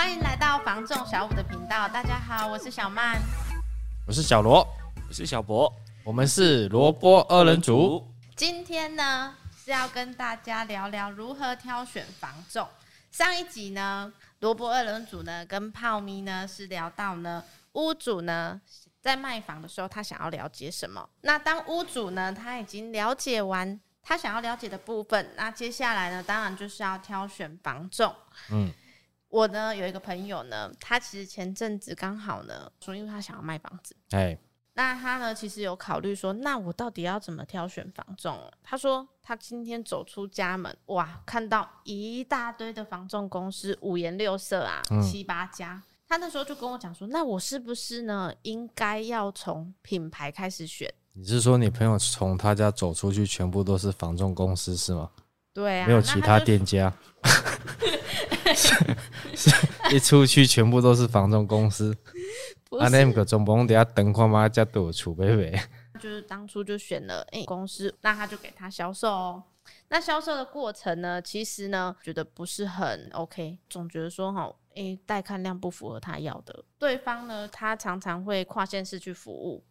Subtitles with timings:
[0.00, 1.86] 欢迎来到房仲小五的频道。
[1.86, 3.20] 大家好，我是小曼，
[4.06, 4.66] 我是小罗，
[5.06, 5.70] 我是小博，
[6.02, 8.10] 我们是萝卜二人组。
[8.34, 12.66] 今天呢是要跟大家聊聊如何挑选房仲。
[13.10, 18.58] 上一集呢，萝卜二人组呢跟泡咪呢是聊到呢屋主呢
[19.02, 21.06] 在卖房的时候，他想要了解什么？
[21.20, 28.10] 那当屋主呢他已经了解完他想要了解的部分，那接下来呢，当然就是要挑选房仲。
[28.50, 28.72] 嗯。
[29.30, 34.36] 我呢有一个朋友呢，他其实前阵子刚好呢说，因为他想要卖房子，哎，
[34.74, 38.38] 那他呢其实有考虑说，那我到底要怎么挑选房仲？
[38.62, 45.80] 他说他今天走出家门，哇，看到一大堆的房仲公司，五颜六色啊，嗯、七八家。
[46.08, 50.92] 他那时候就跟我讲说，那我是不是呢应该要从品牌开始选？
[51.12, 55.08] 你是说你朋友从他家走出去，全部都是房仲公司是吗？
[55.52, 56.92] 对啊，没有其他店家。
[59.92, 61.96] 一出去全部都是房仲公司，
[62.78, 64.48] 啊，那个总不能等下等看嘛，
[64.92, 65.68] 储备呗。
[66.00, 69.42] 就是当初就选了诶公司，那他就给他销售哦。
[69.88, 76.64] 那销售的过程呢，其实呢觉得不是很 OK，总觉得说哈，诶带看量不符合他要的。
[76.78, 79.62] 对方呢，他常常会跨县市去服务，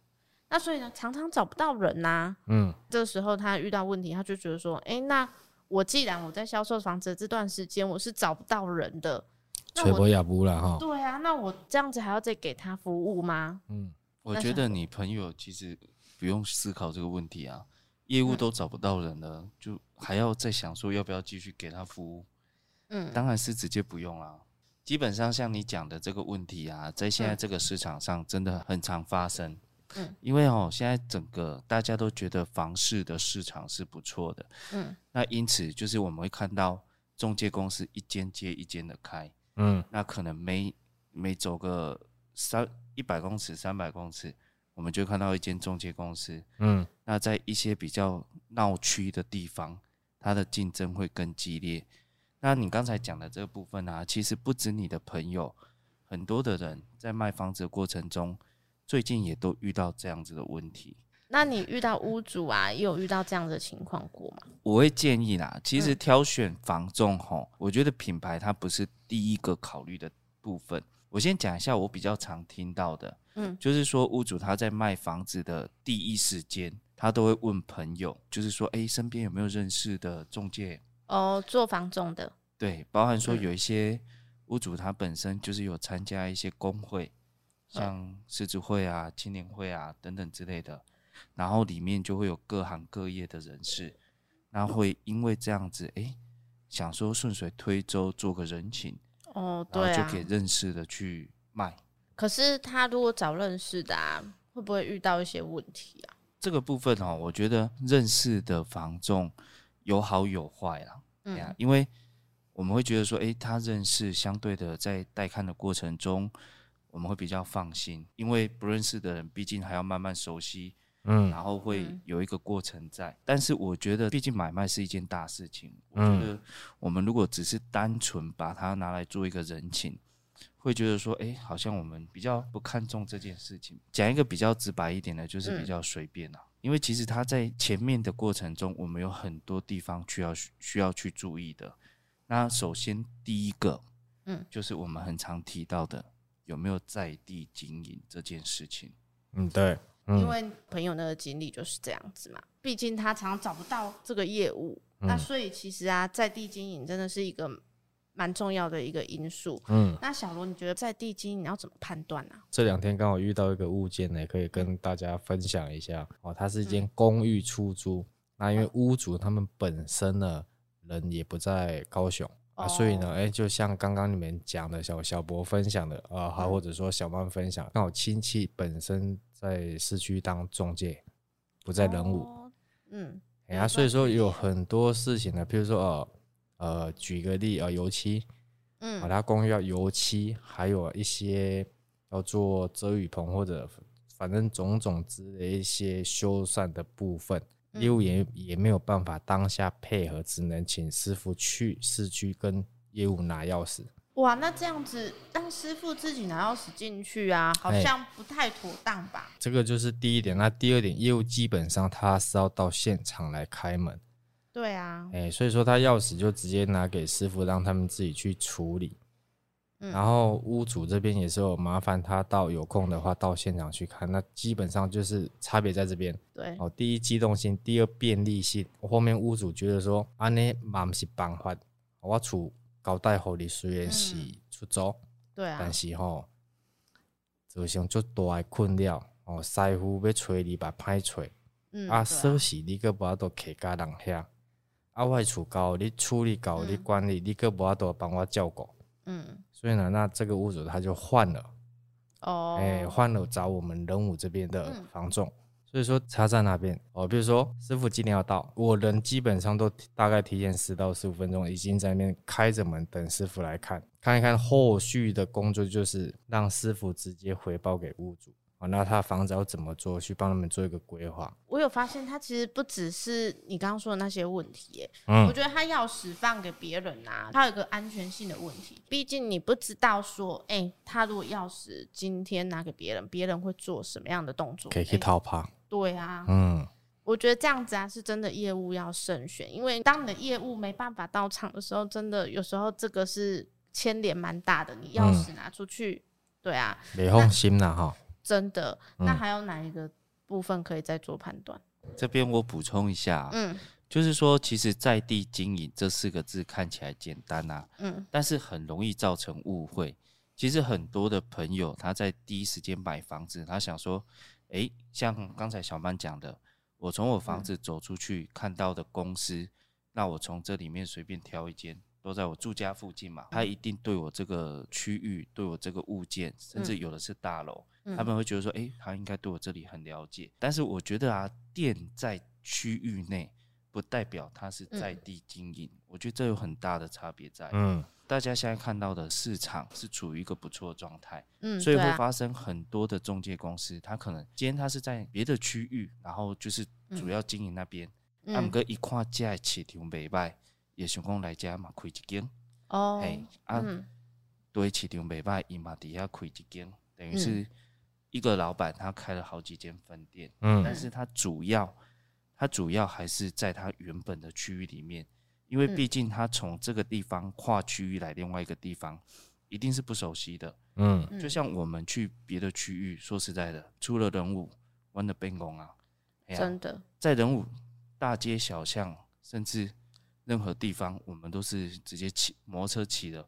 [0.50, 2.36] 那所以呢常常找不到人呐、啊。
[2.46, 5.28] 嗯，这时候他遇到问题，他就觉得说，诶那。
[5.70, 9.24] 我既然我在销售房子这段时间我是找不到人的，
[9.72, 10.76] 吹波也不了哈。
[10.80, 13.60] 对啊，那我这样子还要再给他服务吗？
[13.68, 15.78] 嗯，我觉得你朋友其实
[16.18, 17.64] 不用思考这个问题啊，
[18.06, 22.26] 业务都找不到人了，嗯、就还要再想说要不要继续给他服务？
[22.88, 24.40] 嗯，当然是直接不用啦。
[24.84, 29.52] 基本上像你讲的这个问题啊，在现在这个市场上真的很常发生。
[29.52, 29.60] 嗯，
[30.20, 36.80] 因为哦，现在整个大家都觉得房市的市场是不错的，嗯，那因此就是我们会看到
[37.16, 40.72] 中介公司一间接一间的开，嗯，那可能每
[41.10, 42.00] 每走个
[42.34, 44.32] 三一百公尺、三百公尺，
[44.74, 49.76] 我们就看到一间中介公司，嗯，那在一些比较闹区的地方，
[50.20, 51.84] 它的竞争会更激烈。
[52.40, 55.54] 那你刚才讲的这个部分啊，其实不止你的朋友，
[56.04, 58.38] 很多的人在卖房子的过程中。
[58.90, 60.96] 最近也都遇到这样子的问题，
[61.28, 64.38] 那你遇到屋主啊，也有遇到这样的情况过吗？
[64.64, 70.82] 我会建议啦，其实挑选房仲吼，我觉得品牌它不是第一个考虑的部分。
[71.08, 80.82] 我先讲一下我比较常听到的，嗯，就是说屋主他在卖房子的第一时间，他都会问朋友，就是说，哎，身边有没有认识的中介？
[81.06, 84.00] 哦，做房仲的，对，包含说有一些
[84.46, 87.12] 屋主他本身就是有参加一些工会。
[87.70, 90.82] 像狮子会啊、青年会啊等等之类的，
[91.34, 93.94] 然后里面就会有各行各业的人士，
[94.50, 96.16] 那会因为这样子，哎、欸，
[96.68, 98.98] 想说顺水推舟做个人情，
[99.34, 101.76] 哦，对，就给认识的去卖。
[102.16, 104.20] 可是他如果找认识的，啊，
[104.52, 106.16] 会不会遇到一些问题啊？
[106.40, 109.30] 这个部分哦，我觉得认识的房仲
[109.84, 111.86] 有好有坏啊，嗯，因为
[112.52, 116.28] 我们会觉得说，哎、欸，他认识相对的在带看的过程中。
[116.90, 120.74] 我们会比较放心，因为不认识的人，毕竟还要慢慢熟悉，
[121.04, 123.16] 嗯，然后会有一个过程在。
[123.24, 126.38] 但是我觉得，毕竟买卖是一件大事情，我觉得
[126.78, 129.98] 我们如果只是单纯把它拿来做一个人情，
[130.58, 133.78] 会觉得说，哎，好像我们比较不看重这件事情。
[133.90, 136.40] 讲一个比较直白一点的，就是比较随便啊。
[136.60, 141.74] 因为其实他在前面的过程中，我们有很多地方需要需要去注意的。
[142.26, 143.80] 那首先第一个，
[144.26, 146.04] 嗯，就是我们很常提到的。
[146.50, 148.92] 有没有在地经营这件事情？
[149.34, 149.78] 嗯，对，
[150.08, 152.42] 嗯、因为朋友那个经历就是这样子嘛。
[152.60, 157.48] 毕竟他常常找不到这个业务，嗯、那所以其实啊，在地经营真的是一个
[158.14, 159.62] 蛮重要的一个因素。
[159.68, 162.34] 嗯，那小罗，你觉得在地经营你要怎么判断呢？
[162.50, 166.34] 这两天刚好遇到一个物件呢，可以跟大家分享一下哦。
[166.36, 170.44] 它是一间公寓出租，嗯、那因为屋主他们本身呢
[170.82, 172.28] 人也不在高雄。
[172.60, 181.02] 啊，所以呢，哎、欸，就像刚刚你们讲的小小博分享的啊，还、呃、或者说小曼分享，刚好亲戚本身在市区当中介，
[181.64, 182.52] 不在人武，哦、
[182.90, 184.30] 嗯，哎呀、啊，所以说有。
[184.30, 185.78] 很多事情呢，譬如说，
[186.56, 188.24] 呃，呃，举个例啊、呃，油漆，
[188.78, 191.66] 嗯，他公寓要油漆，还有一些
[192.10, 193.68] 要做遮雨棚或者
[194.16, 197.42] 反正种种之类一些修缮的部分。
[197.72, 203.84] 业务员也没有办法当下配合，只能请师傅去市区跟业务拿钥匙。
[204.14, 209.30] 哇，那这样子让师傅自己拿钥匙进去啊，好像不太妥当吧？
[209.38, 210.36] 这个就是第一点。
[210.36, 213.98] 那第二点，业务基本上他是要到现场来开门。
[214.52, 218.98] 对啊，哎，所以说他钥匙就直接拿给师傅，让他们自己去处理。
[219.82, 226.14] 嗯、然后屋主这边也是有麻烦他到有空的话到现场去看，那基本上就是差别在这边。
[226.34, 228.66] 对，哦，第一机动性，第二便利性。
[228.82, 231.56] 后面屋主觉得说，安尼嘛不是办法，
[232.00, 232.52] 我厝
[232.84, 234.14] 交代好你虽然是
[234.50, 234.94] 出租，嗯、
[235.34, 236.24] 对啊，但是吼，
[237.48, 239.02] 就像足大的困扰。
[239.24, 241.22] 哦，师傅要找你把歹找，
[241.70, 244.24] 嗯、啊，锁匙你个无法度客家人遐，
[244.92, 248.68] 啊，我厝搞你处理搞你管理，嗯、你个无法度帮我照顾，
[249.10, 249.38] 嗯。
[249.52, 251.44] 所以呢，那这个屋主他就换了，
[252.22, 255.26] 哦，哎，换了找我们人武这边的房仲。
[255.26, 255.32] 嗯、
[255.66, 268.32] 所以说差在那边哦，比如说师傅今天要到，我人基本上都大概提前十到十五分钟，已经在那边开着门等师傅来看，看一看后续的工作就是让师傅直接回报给屋主。
[268.60, 269.98] 哦，那他房子要怎么做？
[269.98, 271.34] 去帮他们做一个规划。
[271.46, 274.90] 我有发现，他其实不只是你刚刚说的那些问题耶。
[275.06, 278.78] 嗯，我觉得他钥匙放给别人啊，他有一个安全性的问题。
[278.86, 284.70] 毕竟你不知道说，哎、欸，他如果钥匙今天拿给别人，别人会做什么样的动作？
[284.70, 285.42] 可以去讨拍。
[285.66, 286.68] 对啊，嗯，
[287.04, 294.74] 我觉得这样子啊，是真的业务要慎选，因为当你的业务没办法到场的时候，真的有时候这个是牵连蛮大的。
[294.74, 296.04] 你钥匙拿出去，嗯、
[296.42, 297.96] 对啊，没放心了哈。
[298.30, 299.90] 真的，那还有哪一个
[300.24, 301.60] 部分可以再做判断？
[301.96, 309.96] 这边我补充一下，嗯，就是说，其实在地经营这四个字看起来简单啊，嗯，但是很容易造成误会。
[310.36, 314.04] 其实很多的朋友他在第一时间买房子，他想说，
[314.50, 316.38] 诶，像刚才小曼讲的，
[316.78, 319.48] 我从我房子走出去看到的公司，
[319.90, 321.82] 那我从这里面随便挑一间。
[322.02, 330.30] 都在我住家附近嘛，他一定对我这个区域、对我这个物件，甚至有的是大楼，嗯、他们会觉得说，哎、欸，他应该对我这里很了解。
[330.38, 333.30] 但是我觉得啊，店在区域内，
[333.70, 337.48] 不代表他是在地经营，嗯、我觉得这有很大的差别在。
[337.52, 346.66] 嗯，大家现在看到的市场是处于一个不错的状态，嗯，所以会发生很多的中介公司，他可能今天他是在别的区域，然后就是
[346.96, 347.88] 主要经营那边，
[348.26, 350.36] 他们个一跨价起停北拜。
[350.76, 352.26] 也想讲来家嘛开一间。
[352.68, 353.62] 哦，哎啊，
[354.50, 357.46] 对市场袂歹，伊嘛底下开一间，等于是
[358.10, 361.76] 一个老板他开了好几间分店，嗯，但是他主要
[362.36, 365.06] 他主要还是在他原本的区域里面，
[365.46, 369.00] 因为毕竟他从这个地方跨区域来另外一个地方，
[369.48, 374.50] 一定是不熟悉的，嗯，就像我们去别的区域，说实在的，出了人物，
[374.92, 375.74] 玩的变工啊，
[376.28, 377.44] 真的，在人物
[377.98, 379.70] 大街小巷，甚至。
[380.26, 383.26] 任何地方，我们都是直接骑摩托车骑的，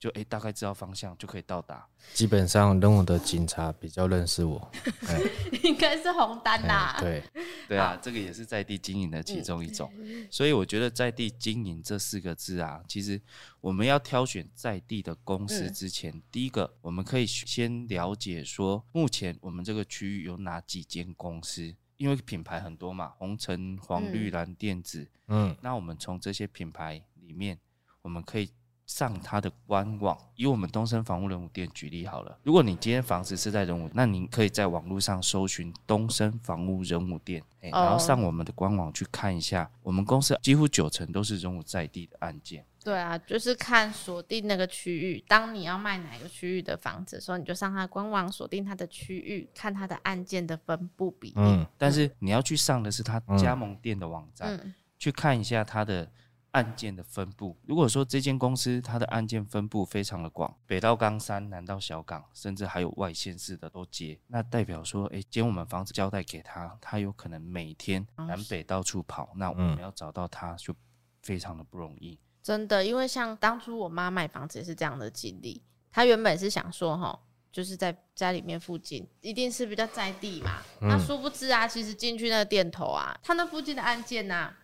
[0.00, 1.86] 就哎、欸，大概知道方向就可以到达。
[2.14, 4.72] 基本上，任务的警察比较认识我，
[5.62, 6.96] 应该是红单呐。
[6.98, 7.22] 对，
[7.68, 9.92] 对啊，这个也是在地经营的其中一种。
[10.30, 13.20] 所以我觉得在地经营这四个字啊，其实
[13.60, 21.76] 我们要挑选在地的公司之前，第一个我们可以先了解说，目前我们这个区域有哪几间公司。
[21.98, 27.58] 因为品牌很多嘛，红橙黄绿蓝电子，嗯，那我们从这些品牌里面，
[28.00, 28.50] 我们可以
[28.90, 30.18] 上它的官网。
[30.34, 42.64] 以我们东升房屋人武店举例好了，如果你今天房子是在人武，那您可以在网络上搜寻东升房屋人武店，然后上我们的官网去看一下，我们公司几乎九成都是人武在地的案件。
[42.82, 45.22] 对啊，就是看锁定那个区域。
[45.28, 51.34] 当你要卖哪个区域的房子的时候，你就上他官网锁定他的区域，看他的案件的分布比例。
[51.36, 56.10] 嗯，但是你要去上的是他加盟店的网站，嗯、去看一下他的
[56.52, 57.56] 案件的分布。
[57.66, 70.74] 如果说这间公司它的案件分布非常的广，北到冈山，南到小港，甚至还有外县市的都接，那代表说，哎，今天我们房子交代给他，他有可能每天南北到处跑，那我们要找到他就
[71.22, 72.18] 非常的不容易。
[72.42, 75.62] 真的，因为像当初我妈买房子也是这样的经历。
[75.92, 77.18] 她原本是想说，哈，
[77.52, 80.62] 就是在家里面附近，一定是比较在地嘛。
[80.80, 84.58] 那、嗯、殊不知啊，其实进去那个店头啊，他那附近的案件呐、啊，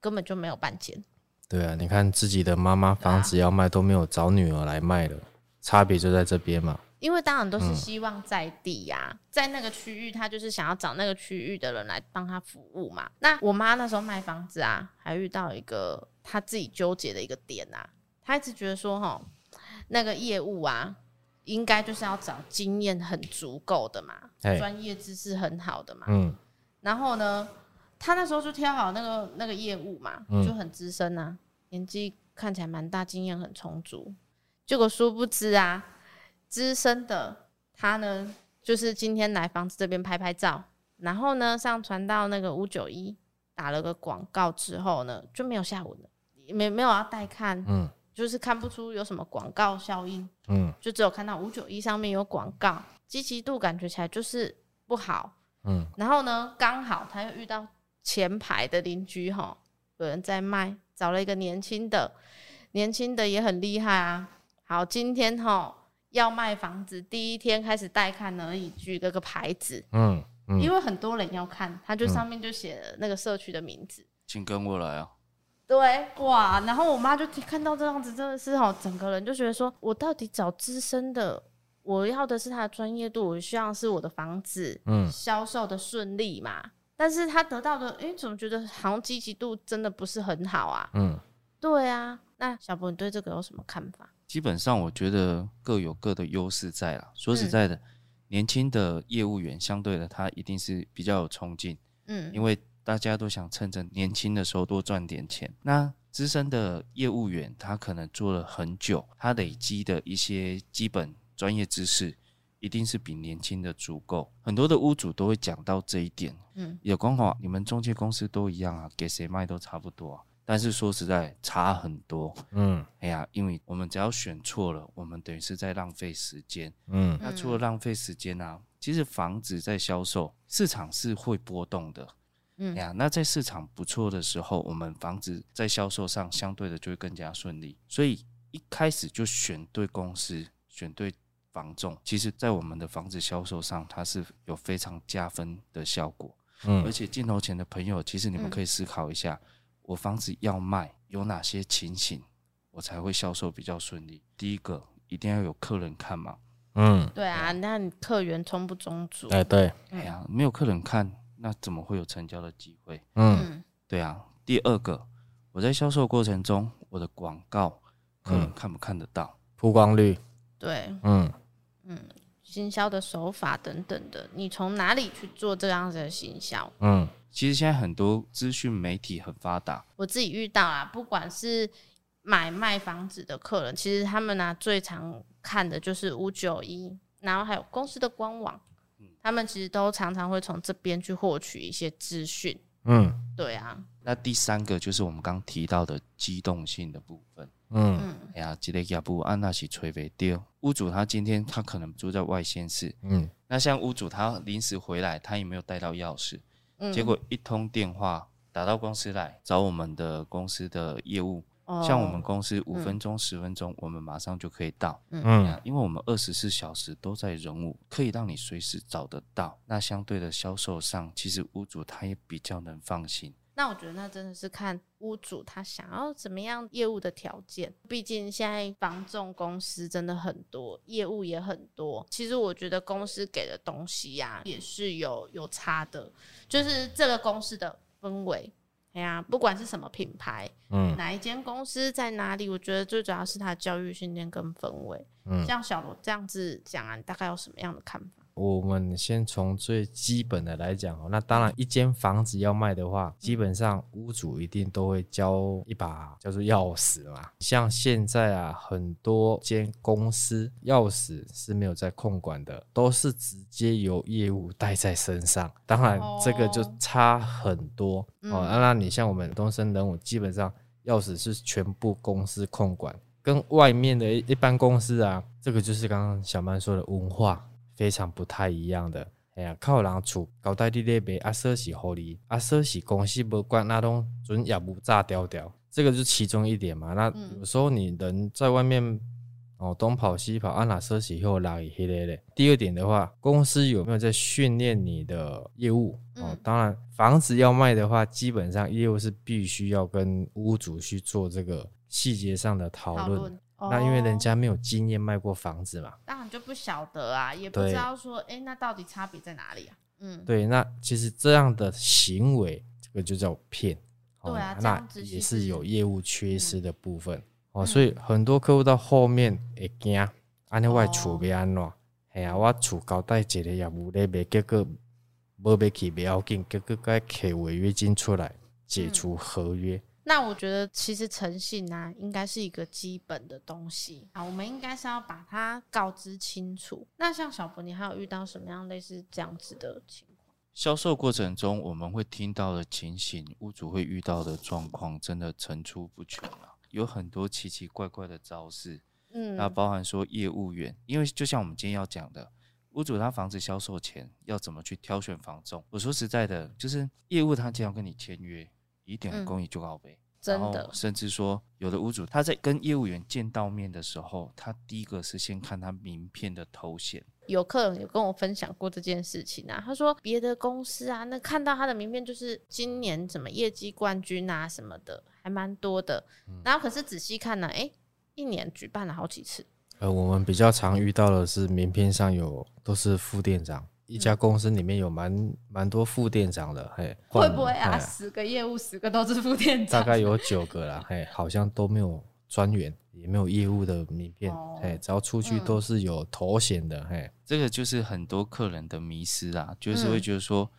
[0.00, 1.02] 根本就没有半间。
[1.52, 5.14] 对啊，你看自己的妈妈房子要卖都没有找女儿来卖的，
[5.60, 6.80] 差别就在这边嘛。
[6.98, 13.10] 因为当然都是希望在地呀、啊，嗯、在那个区域，他就是想要找那个区域的人来帮他服务嘛。
[13.18, 17.86] 那我妈那时候卖房子啊，还遇到一个她自己纠结的一个点啊，
[18.24, 19.20] 她一直觉得说，哈，
[19.88, 20.96] 那个业务啊，
[21.44, 26.06] 应该就是要找经验很足够的嘛，专业知识很好的嘛。
[26.08, 26.34] 嗯。
[26.80, 27.46] 然后呢，
[28.04, 34.12] 她那时候就挑好那个那个业务嘛，就很资深啊，嗯、年纪看起来蛮大，经验很充足。
[34.66, 35.84] 结果殊不知啊。
[36.48, 40.64] 资深的他呢，就是今天来房子这边拍拍照，
[40.96, 43.16] 然后呢上传到那个五九一
[43.54, 46.08] 打了个广告之后呢，就没有下文了，
[46.52, 54.54] 没没有要带看，嗯，就是看不出有什么广告效应，嗯，就只有看到五九一上面有广告，积极度感觉起来就是
[54.86, 55.32] 不好，
[55.64, 57.66] 嗯，然后呢，刚好他又遇到
[58.02, 59.56] 前排的邻居哈，
[59.98, 62.12] 有人在卖，找了一个年轻的，
[62.72, 64.28] 年轻的也很厉害啊。
[64.64, 65.74] 好，今天哈
[66.10, 75.08] 要卖房子，第一天开始带看而已，举个个牌子，嗯，嗯，因为很多人要看，他就上面就写了那个社区的名字，请跟我来啊。
[75.66, 81.42] 对，哇，然后我妈就看到这样子，真的是哈，整个人就觉得说，我到底找资深的，
[81.82, 86.62] 我要的是他的专业度，我希望是我的房子，嗯，销售的顺利嘛。
[86.96, 90.90] 但是他得到的，哎、欸，怎么觉得好像积极度真的不是很好啊？
[90.94, 91.18] 嗯，
[91.60, 92.20] 对啊。
[92.36, 94.12] 那小博，你对这个有什么看法？
[94.26, 97.10] 基本上，我觉得各有各的优势在啦。
[97.14, 97.80] 说实在的，嗯、
[98.28, 102.58] 年轻的业务员相对的，他一定是比较有冲劲，嗯，因为。
[102.84, 105.48] 大家都想趁着年轻的时候多赚点钱。
[105.62, 112.18] 那资深的业务员，他可能做了很久，他累积的一些基本专业知识，
[112.62, 114.32] 一定是比年轻的足够。
[114.40, 116.32] 很多的屋主都会讲到这一点。
[116.54, 120.22] 嗯，有刚好，你们中介公司都一样啊，给谁卖都差不多啊。
[120.44, 122.32] 但是说实在，差很多。
[122.52, 126.72] 嗯，哎呀，因为我们只要选错了，我们等于是在浪费时间。
[126.86, 132.08] 嗯，那除了浪费时间啊，其实房子在销售市场是会波动的。
[132.58, 137.76] 嗯呀，那在市场不错的时候，我们房子在销售上相对的就会更加顺利。
[137.88, 141.12] 所以一开始就选对公司，选对
[141.52, 146.34] 房仲，其实在我们的房子销售上，它是有非常加分的效果。
[146.64, 149.38] 嗯，而且镜头前的朋友，其实你们可以思考一下，
[149.82, 152.22] 我房子要卖有哪些情形，
[152.70, 154.22] 我才会销售比较顺利。
[154.36, 156.36] 第一个，一定要有客人看嘛。
[156.74, 159.28] 嗯，对啊，那你客源充不充足？
[159.28, 161.10] 哎，对，哎呀，没有客人看。
[161.36, 163.02] 那怎么会有成交的机会？
[163.16, 164.24] 嗯，对啊。
[164.46, 165.04] 第二个，
[165.50, 167.80] 我在销售过程中，我的广告
[168.22, 169.36] 客人看不看得到？
[169.56, 170.16] 曝光率？
[170.56, 171.32] 对，嗯
[171.84, 171.98] 嗯，
[172.42, 176.72] 行销的手法等等的，你从哪里去做这样子的行销？
[176.80, 181.68] 嗯，其实现在很多资讯媒体很发达，我自己遇到啊，不管是
[182.22, 188.60] 买卖房子的客人，其实他们呢、啊、最常看的就是五九一，然后还有公司的官网。
[189.24, 192.58] 他们其实都常常会从这边去获取一些资讯。
[192.86, 193.80] 嗯，对啊。
[194.00, 197.48] 那第三个就是我们刚提到的机动性的部分。
[197.72, 200.42] 嗯，哎呀，这个也不安那是吹背丢。
[200.60, 202.94] 屋主他今天他可能住在外县市。
[203.02, 206.40] 嗯，那像屋主他临时回来，他也没有带到钥匙。
[206.78, 211.44] 嗯，结果一通电话打到公司来找我们的公司的业务。
[211.86, 215.00] 像我们公司五分钟、十分钟，我们马上就可以到。
[215.10, 219.58] 嗯，因为我们二十四小时都在人物，可以让你随时找得到。
[219.64, 223.32] 那相对的销售上，其实屋主他也比较能放心。
[223.62, 227.72] 那我觉得那真的是看屋主他想要怎么样业务的条件。
[227.88, 232.04] 毕竟现在房仲公司真的很多，业务也很多。
[232.10, 236.10] 其实我觉得公司给的东西呀、啊，也是有有差的，
[236.48, 238.52] 就是这个公司的氛围。
[238.94, 245.06] 哎呀，不管是什么品牌，嗯，哪一间公司在哪里，我觉得最主要是它的教育训练跟氛围。
[245.26, 248.21] 嗯，像小罗这样子讲啊，你大概有什么样的看法？
[248.34, 257.28] 我们先从最基本的来讲哦，那当然，一间房子要卖的话，基本上屋主一定都会交一把叫做钥匙嘛。
[257.40, 265.50] 像现在啊，很多间公司钥匙是没有在控管的，都是直接由业务带在身上。
[265.66, 268.46] 当然，这个就差很多哦。
[268.48, 270.52] 那你像我们东森人武，基本上
[270.86, 277.46] 钥匙是全部公司控管，跟外面的一般公司啊，这个就是刚刚小曼说的文化。
[277.74, 286.92] 非常不太一样的，哎呀，靠人厝交代你咧卖，阿说是互你，阿说是公司无管，那种准业务炸掉掉，这个是其中一点嘛。
[286.92, 289.00] 那有时候你人在外面
[289.56, 292.22] 哦东跑西跑，啊哪说是又来黑咧咧。
[292.34, 295.98] 第二点的话，公司有没有在训练你的业务？
[296.16, 303.38] 哦，当然房子要卖的话，基本上业务是必须要跟屋主去做这个细节上的讨论。
[303.70, 309.76] 那因为人家没有经验卖过房子嘛，当然就不晓得啊，也不知道说，哎、欸，那到底差别在哪里啊？
[310.00, 313.78] 嗯，对，那其实这样的行为，这个就叫骗。
[314.22, 317.22] 对啊，那也是有业务缺失的部分。
[317.52, 320.08] 哦，所以很多客户到后面会惊，
[320.48, 321.72] 安尼我厝要安怎？
[322.10, 324.66] 哎呀，我厝交代一个业务咧卖，结果
[325.42, 328.32] 无卖去不要紧，结果该开违约金出来
[328.66, 329.76] 解除合约。
[329.76, 336.86] 嗯那我觉得其实诚信呢、啊，应该是一个基本的东西啊，我们应该是要把它告知清楚。
[336.96, 340.34] 那像小博，你还有遇到什么样类似这样子的情况？
[340.52, 346.52] 销售过程中我们会听到的情形，屋主会遇到的状况，真的层出不穷啊。
[346.70, 348.80] 有很多奇奇怪怪的招式，
[349.12, 352.32] 嗯，那包含说业务员，因为就像我们今天要讲的，
[352.72, 355.62] 屋主他房子销售前要怎么去挑选房仲？
[355.70, 358.50] 我说实在的，就是业务他既然跟你签约，
[358.92, 359.98] 一点公益就告呗。
[360.20, 367.04] 真的，甚至说，有的屋主他在跟业务员见到面的时候，他第一个是先看他名片的头衔。
[367.26, 376.04] 有客人有跟我分享过这件事情啊，他说别的公司啊，那看到他的名片就是今年什么业绩冠军啊什么的，还蛮多的。
[376.44, 377.68] 然后可是仔细看呢，哎，
[378.14, 379.44] 一年举办了好几次。
[379.80, 383.66] 呃，我们比较常遇到的是名片上有都是副店长。
[383.86, 387.78] 一家公司里面有蛮蛮多副店长的，嘿，会不会啊？
[387.78, 400.50] 十个业务，十个都是副店长，大概有九个啦，嘿，好像都没有专员，也没有业务的名片，嘿，只要出去都是有头衔的，嘿，这个就是很多客人的迷失啊，就是会觉得说，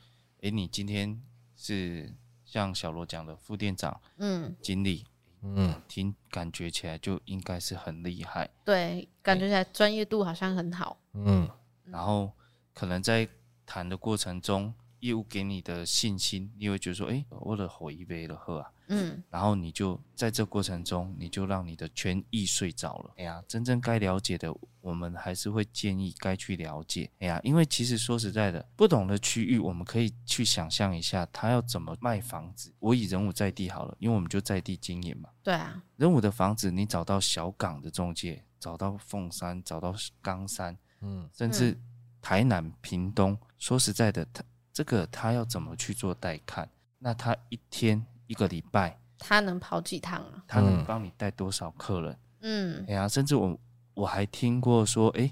[0.42, 1.20] 哎，你今天
[1.56, 2.14] 是
[2.46, 5.06] 像小罗讲的副店长，嗯，经理，
[5.42, 11.50] 嗯，听感觉起来就应该是很厉害，对，感觉起来专业度好像很好，嗯，
[11.86, 12.32] 然后。
[12.74, 13.28] 可能在
[13.66, 23.14] 谈的过程中，业务给你的信心，你会觉得说：“哎、欸，我的火一杯了喝啊。”嗯，然后你就在这过程中，你就让你的权益睡着了。
[23.18, 27.10] 哎呀，真正该了解的，我们还是会建议该去了解。
[27.20, 32.74] 哎呀，因为其实说实在的，不懂的区域，我们可以去想象一下，他要怎么卖房子。
[32.80, 35.30] 我以人武在地好了，因为我们就在地经营嘛。
[35.42, 41.82] 对啊，人武的房子，你找到小港的中介，找到凤山，找到冈山，嗯，甚至、嗯。
[42.24, 46.68] 台南、屏东，说实在的，他这个他要怎么去做带看？
[46.98, 50.42] 那他一天一个礼拜，他能跑几趟啊？
[50.48, 52.18] 他能帮你带多少客人？
[52.40, 53.60] 嗯，哎呀，甚至我
[53.94, 55.30] 我还听过说，哎，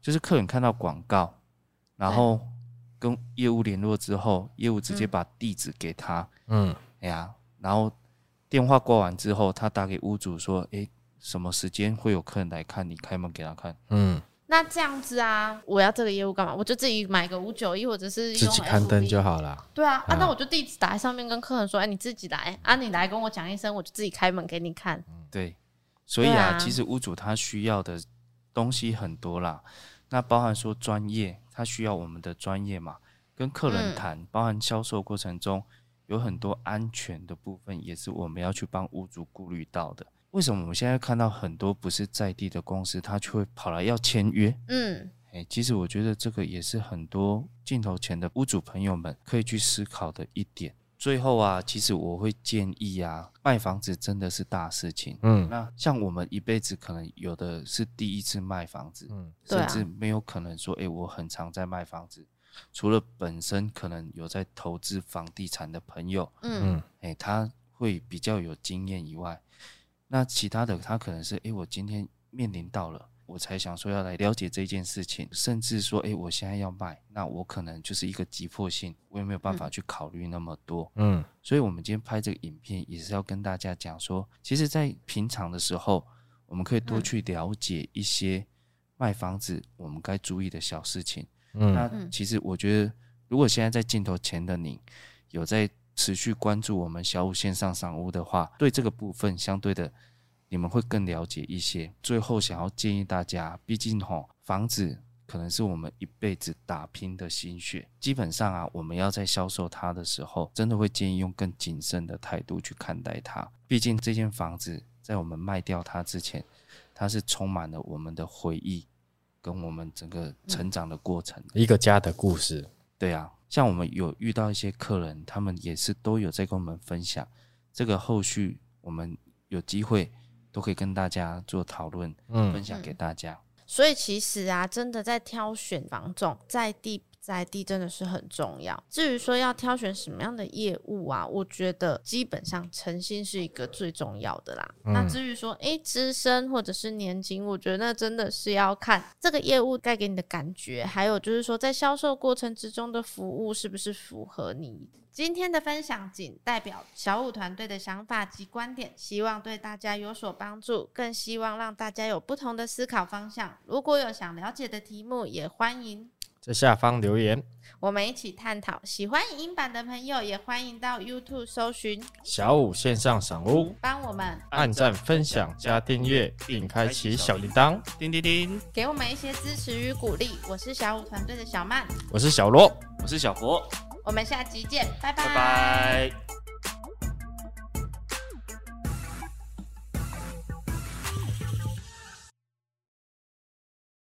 [0.00, 1.38] 就是客人看到广告，
[1.96, 2.40] 然后
[2.98, 7.92] 跟业务联络之后，业务直接把地址给他，嗯，哎呀，然后
[8.48, 12.88] 电话挂完之后，他打给屋主说，哎，什么时间会有客人来看？
[12.88, 14.20] 你开门给他看，嗯。
[14.52, 16.54] 那这样子啊，我要这个业务干嘛？
[16.54, 19.56] 我就自己买个五九一，或者是自己刊登就好了。
[19.72, 25.02] 对啊，啊，那我就地址打在上面，跟客人说，哎，你自己来啊，你来跟我讲一声，我就自己开门给你看。
[25.30, 25.56] 对，
[26.04, 27.98] 所以啊，其实屋主他需要的
[28.52, 29.62] 东西很多啦，
[30.10, 32.98] 那包含说专业，他需要我们的专业嘛，
[33.34, 35.64] 跟客人谈，包含销售过程中
[36.08, 40.04] 有很多安全的部分，也是我们要去帮屋主顾虑到的。
[40.32, 44.54] 为什么我们现在看到很多不是在地的公司，他却会跑来要签约？
[44.68, 50.74] 嗯，哎，其实我觉得这个也是很多镜头前的屋主朋友们可以去思考的一点。
[50.98, 55.18] 最后啊，其实我会建议啊，卖房子真的是大事情。
[55.22, 62.26] 嗯，那像我们一辈子可能有的是第一次卖房子，嗯，甚至没有可能说，哎，我很常在卖房子。
[62.72, 69.38] 除了本身可能有在投资房地产的朋友，嗯，哎，他会比较有经验以外。
[70.12, 86.06] 那其他的，他可能是，诶、欸，我今天面临到了，我才想说要来了解这件事情，甚至说，诶、欸，我现在要卖，那我可能就是一个急迫性，我也没有办法去考虑那么多，嗯，所以我们今天拍这个影片也是要跟大家讲说，其实，在平常的时候，
[86.44, 88.46] 我们可以多去了解一些
[88.98, 92.92] 卖房子我们该注意的小事情，嗯，那其实我觉得，
[93.28, 94.78] 如果现在在镜头前的你
[95.30, 95.70] 有在。
[96.02, 99.92] 持续关注我们小五线上赏屋的话，对这个部分相对的，
[100.48, 101.94] 你们会更了解一些。
[102.02, 113.48] 最后想要建议大家，毕竟吼房子可能是我们一辈子打拼的心血，基本上啊，我们要在销售它的时候，真的会建议用更谨慎的态度去看待它。
[113.68, 116.44] 毕竟这间房子在我们卖掉它之前，
[116.92, 118.88] 它是充满了我们的回忆，
[119.40, 122.68] 跟我们整个成长的过程，一个家的故事。
[122.98, 123.30] 对啊。
[123.52, 127.28] 像我们有遇到一些客人，他们也是都有在跟我们分享，
[127.70, 129.14] 这个后续我们
[129.48, 130.10] 有机会
[130.50, 133.38] 都可以跟大家做讨论，嗯，分享给大家。
[133.66, 137.04] 所以其实啊，真的在挑选房仲，在地。
[137.22, 138.82] 在地真的是很重要。
[138.90, 144.68] 至于说要挑选什么样的业务啊，我觉得基本上诚信是一个最重要的啦。
[144.84, 154.88] 嗯、那至于说，诶，资深或者是年轻，我觉得那真的是要看这个业务带给你的感觉，还有就是说在销售过程之中的服务是不是符合你。
[155.12, 163.58] 今天的分享仅代表小五团队的想法及观点，希望对大家有所帮助，更希望让大家有不同的思考方向。
[163.66, 166.10] 如果有想了解的题目，也欢迎。
[166.42, 167.40] 在下方留言，
[167.78, 168.80] 我们一起探讨。
[168.82, 180.30] 喜欢影音版的朋友，也欢迎到 YouTube 搜寻小五线上赏屋，帮我们按赞、分享、加订阅，并开启小铃铛，叮叮叮，给我们一些支持与鼓励。
[180.48, 183.62] 我是小五团队的小曼，我是小罗，我是小博，
[184.04, 185.24] 我们下集见，拜拜。
[185.28, 186.41] 拜拜。